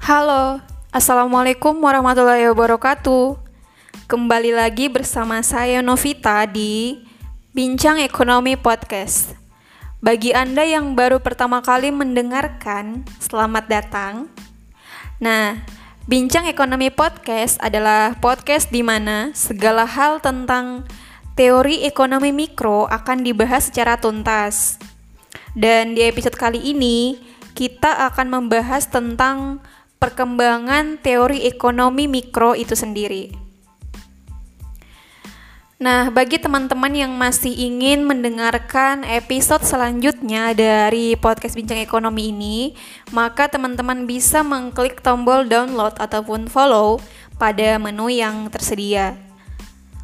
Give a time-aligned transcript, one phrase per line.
[0.00, 0.64] Halo,
[0.96, 3.36] Assalamualaikum warahmatullahi wabarakatuh.
[4.08, 7.04] Kembali lagi bersama saya Novita di
[7.52, 9.36] Bincang Ekonomi Podcast.
[10.00, 14.32] Bagi Anda yang baru pertama kali mendengarkan, selamat datang.
[15.20, 15.68] Nah,
[16.08, 20.88] Bincang Ekonomi Podcast adalah podcast di mana segala hal tentang
[21.36, 24.80] teori ekonomi mikro akan dibahas secara tuntas.
[25.52, 27.20] Dan di episode kali ini,
[27.52, 29.60] kita akan membahas tentang
[30.00, 33.28] perkembangan teori ekonomi mikro itu sendiri.
[35.80, 42.76] Nah, bagi teman-teman yang masih ingin mendengarkan episode selanjutnya dari podcast Bincang Ekonomi ini,
[43.16, 47.00] maka teman-teman bisa mengklik tombol download ataupun follow
[47.40, 49.16] pada menu yang tersedia.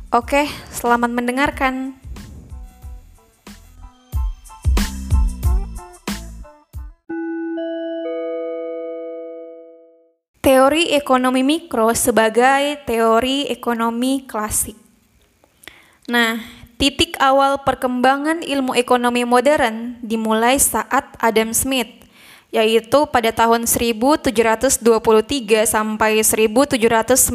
[0.08, 2.05] Oke, selamat mendengarkan.
[10.46, 14.78] Teori ekonomi mikro sebagai teori ekonomi klasik.
[16.06, 16.38] Nah,
[16.78, 21.90] titik awal perkembangan ilmu ekonomi modern dimulai saat Adam Smith,
[22.54, 24.86] yaitu pada tahun 1723
[25.66, 27.34] sampai 1790.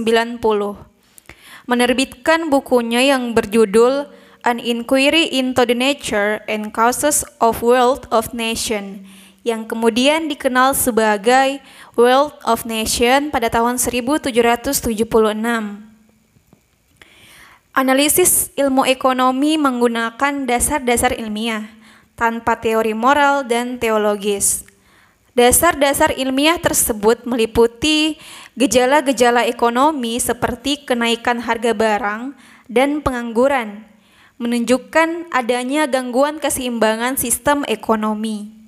[1.67, 4.07] Menerbitkan bukunya yang berjudul
[4.47, 9.03] An Inquiry into the Nature and Causes of Wealth of Nation
[9.41, 11.61] yang kemudian dikenal sebagai
[11.97, 14.85] World of Nation pada tahun 1776.
[17.71, 21.71] Analisis ilmu ekonomi menggunakan dasar-dasar ilmiah
[22.19, 24.67] tanpa teori moral dan teologis.
[25.31, 28.19] Dasar-dasar ilmiah tersebut meliputi
[28.59, 32.35] gejala-gejala ekonomi seperti kenaikan harga barang
[32.67, 33.87] dan pengangguran,
[34.37, 38.60] menunjukkan adanya gangguan keseimbangan sistem ekonomi.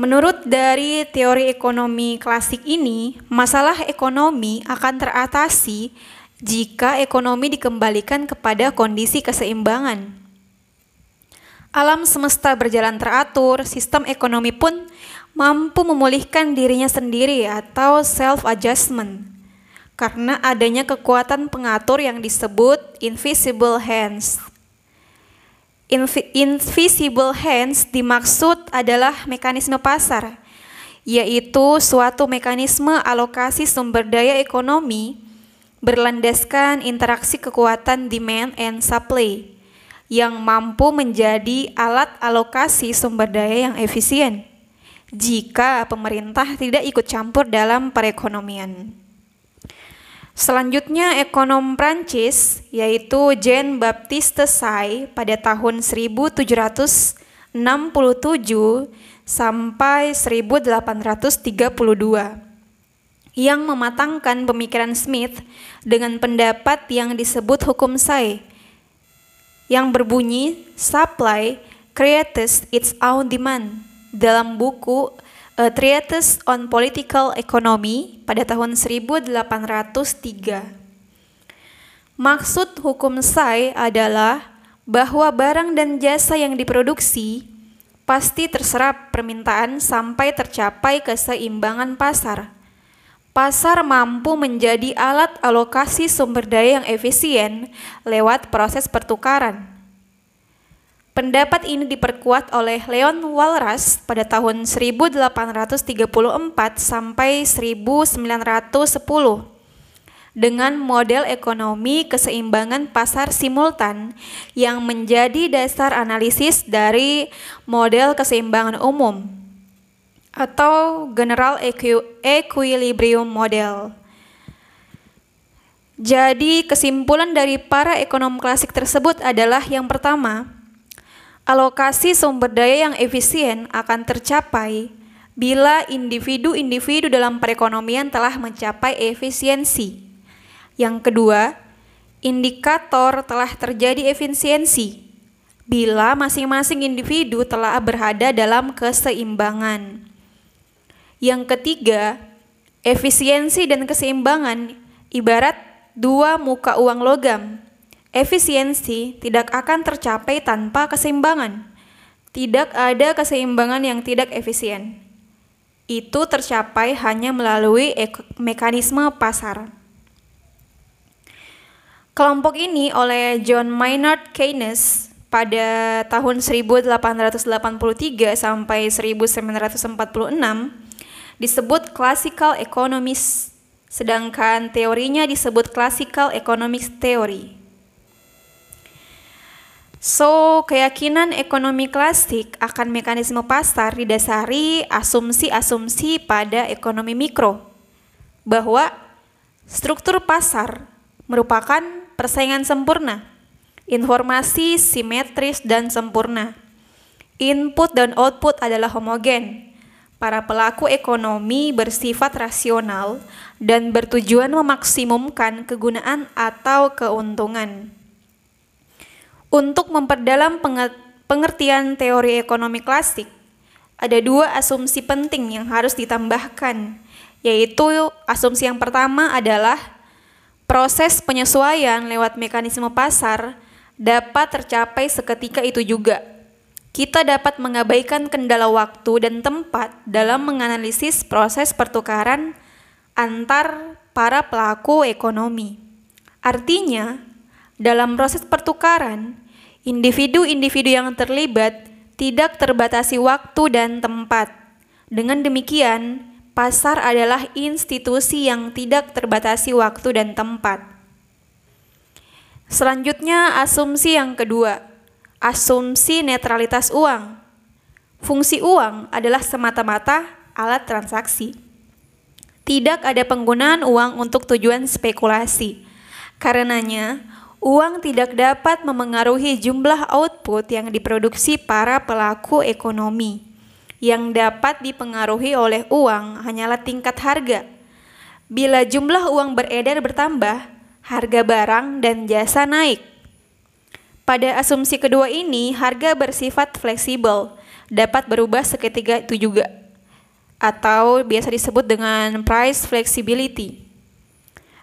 [0.00, 5.92] Menurut dari teori ekonomi klasik ini, masalah ekonomi akan teratasi
[6.40, 10.08] jika ekonomi dikembalikan kepada kondisi keseimbangan.
[11.76, 14.88] Alam semesta berjalan teratur, sistem ekonomi pun
[15.36, 19.28] mampu memulihkan dirinya sendiri atau self-adjustment
[20.00, 24.40] karena adanya kekuatan pengatur yang disebut invisible hands.
[26.32, 30.38] Invisible hands dimaksud adalah mekanisme pasar,
[31.04, 35.18] yaitu suatu mekanisme alokasi sumber daya ekonomi
[35.80, 39.48] berlandaskan interaksi kekuatan demand and supply
[40.10, 44.44] yang mampu menjadi alat alokasi sumber daya yang efisien
[45.10, 48.94] jika pemerintah tidak ikut campur dalam perekonomian.
[50.40, 55.82] Selanjutnya ekonom Prancis yaitu Jean Baptiste Say pada tahun
[57.54, 61.70] 1767 sampai 1832
[63.38, 65.38] yang mematangkan pemikiran Smith
[65.86, 68.42] dengan pendapat yang disebut hukum Say
[69.70, 71.62] yang berbunyi supply
[71.94, 75.14] creates its own demand dalam buku
[75.54, 79.30] A Treatise on Political Economy pada tahun 1803.
[82.18, 84.49] Maksud hukum Say adalah
[84.90, 87.46] bahwa barang dan jasa yang diproduksi
[88.02, 92.50] pasti terserap permintaan sampai tercapai keseimbangan pasar.
[93.30, 97.70] Pasar mampu menjadi alat alokasi sumber daya yang efisien
[98.02, 99.70] lewat proses pertukaran
[101.20, 105.68] Pendapat ini diperkuat oleh Leon Walras pada tahun 1834
[106.78, 108.00] sampai 1910
[110.36, 114.14] dengan model ekonomi keseimbangan pasar simultan
[114.54, 117.30] yang menjadi dasar analisis dari
[117.66, 119.26] model keseimbangan umum
[120.30, 121.58] atau General
[122.22, 123.90] Equilibrium Model.
[126.00, 130.48] Jadi, kesimpulan dari para ekonom klasik tersebut adalah yang pertama,
[131.50, 134.92] Alokasi sumber daya yang efisien akan tercapai
[135.34, 140.09] bila individu-individu dalam perekonomian telah mencapai efisiensi.
[140.80, 141.60] Yang kedua,
[142.24, 145.04] indikator telah terjadi efisiensi
[145.68, 150.08] bila masing-masing individu telah berada dalam keseimbangan.
[151.20, 152.16] Yang ketiga,
[152.80, 154.72] efisiensi dan keseimbangan
[155.12, 155.60] ibarat
[155.92, 157.60] dua muka uang logam
[158.10, 161.70] Efisiensi tidak akan tercapai tanpa keseimbangan.
[162.34, 164.98] Tidak ada keseimbangan yang tidak efisien.
[165.86, 167.94] Itu tercapai hanya melalui
[168.34, 169.70] mekanisme pasar.
[172.20, 176.84] Kelompok ini oleh John Maynard Keynes pada tahun 1883
[178.36, 179.96] sampai 1946
[181.40, 183.56] disebut classical economics,
[183.88, 187.56] sedangkan teorinya disebut classical economics theory.
[189.96, 197.64] So, keyakinan ekonomi klasik akan mekanisme pasar didasari asumsi-asumsi pada ekonomi mikro,
[198.44, 198.92] bahwa
[199.64, 200.84] struktur pasar
[201.24, 203.24] merupakan persaingan sempurna,
[203.88, 206.52] informasi simetris dan sempurna.
[207.40, 209.72] Input dan output adalah homogen.
[210.20, 213.24] Para pelaku ekonomi bersifat rasional
[213.56, 217.88] dan bertujuan memaksimumkan kegunaan atau keuntungan.
[219.48, 220.60] Untuk memperdalam
[221.24, 223.32] pengertian teori ekonomi klasik,
[223.96, 227.00] ada dua asumsi penting yang harus ditambahkan,
[227.40, 229.99] yaitu asumsi yang pertama adalah
[230.70, 233.58] proses penyesuaian lewat mekanisme pasar
[233.98, 236.22] dapat tercapai seketika itu juga.
[236.94, 242.54] Kita dapat mengabaikan kendala waktu dan tempat dalam menganalisis proses pertukaran
[243.18, 245.82] antar para pelaku ekonomi.
[246.38, 247.18] Artinya,
[247.74, 249.34] dalam proses pertukaran,
[249.82, 254.54] individu-individu yang terlibat tidak terbatasi waktu dan tempat.
[255.10, 260.82] Dengan demikian, pasar adalah institusi yang tidak terbatasi waktu dan tempat.
[262.70, 264.78] Selanjutnya, asumsi yang kedua,
[265.42, 267.34] asumsi netralitas uang.
[268.22, 271.56] Fungsi uang adalah semata-mata alat transaksi.
[272.62, 275.82] Tidak ada penggunaan uang untuk tujuan spekulasi.
[276.38, 277.18] Karenanya,
[277.58, 283.49] uang tidak dapat memengaruhi jumlah output yang diproduksi para pelaku ekonomi.
[284.00, 287.68] Yang dapat dipengaruhi oleh uang hanyalah tingkat harga.
[288.48, 290.66] Bila jumlah uang beredar bertambah,
[291.04, 293.04] harga barang dan jasa naik.
[294.24, 297.52] Pada asumsi kedua ini, harga bersifat fleksibel,
[297.90, 299.66] dapat berubah seketika itu juga,
[300.56, 303.82] atau biasa disebut dengan price flexibility.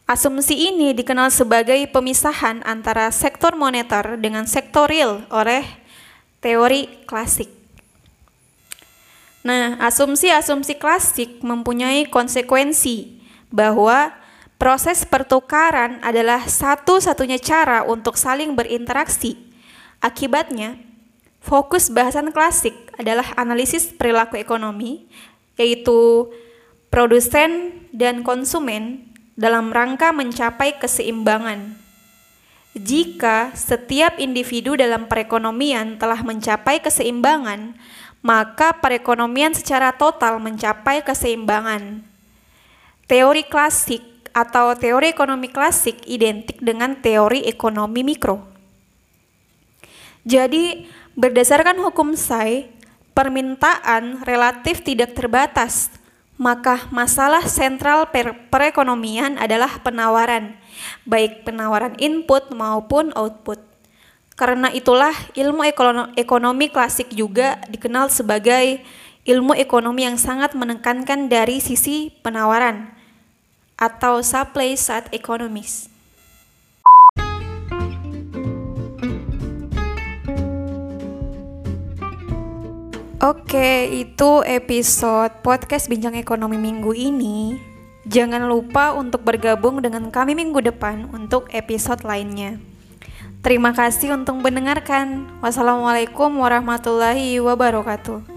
[0.07, 5.63] Asumsi ini dikenal sebagai pemisahan antara sektor moneter dengan sektor real oleh
[6.39, 7.56] teori klasik.
[9.47, 14.11] Nah, asumsi-asumsi klasik mempunyai konsekuensi bahwa
[14.59, 19.39] proses pertukaran adalah satu-satunya cara untuk saling berinteraksi.
[20.03, 20.75] Akibatnya,
[21.39, 25.07] fokus bahasan klasik adalah analisis perilaku ekonomi,
[25.55, 26.27] yaitu
[26.91, 31.87] produsen dan konsumen dalam rangka mencapai keseimbangan.
[32.75, 37.73] Jika setiap individu dalam perekonomian telah mencapai keseimbangan,
[38.21, 42.03] maka perekonomian secara total mencapai keseimbangan.
[43.07, 44.03] Teori klasik
[44.35, 48.43] atau teori ekonomi klasik identik dengan teori ekonomi mikro.
[50.27, 50.85] Jadi,
[51.15, 52.67] berdasarkan hukum Say,
[53.15, 55.97] permintaan relatif tidak terbatas
[56.37, 58.13] maka masalah sentral
[58.53, 60.53] perekonomian adalah penawaran,
[61.03, 63.57] baik penawaran input maupun output.
[64.37, 65.65] Karena itulah ilmu
[66.13, 68.85] ekonomi klasik juga dikenal sebagai
[69.25, 72.93] ilmu ekonomi yang sangat menekankan dari sisi penawaran
[73.81, 75.89] atau supply side economics.
[83.17, 87.57] Oke, itu episode podcast Bincang Ekonomi minggu ini.
[88.05, 92.76] Jangan lupa untuk bergabung dengan kami minggu depan untuk episode lainnya.
[93.41, 95.29] Terima kasih untuk mendengarkan.
[95.39, 98.36] Wassalamualaikum warahmatullahi wabarakatuh.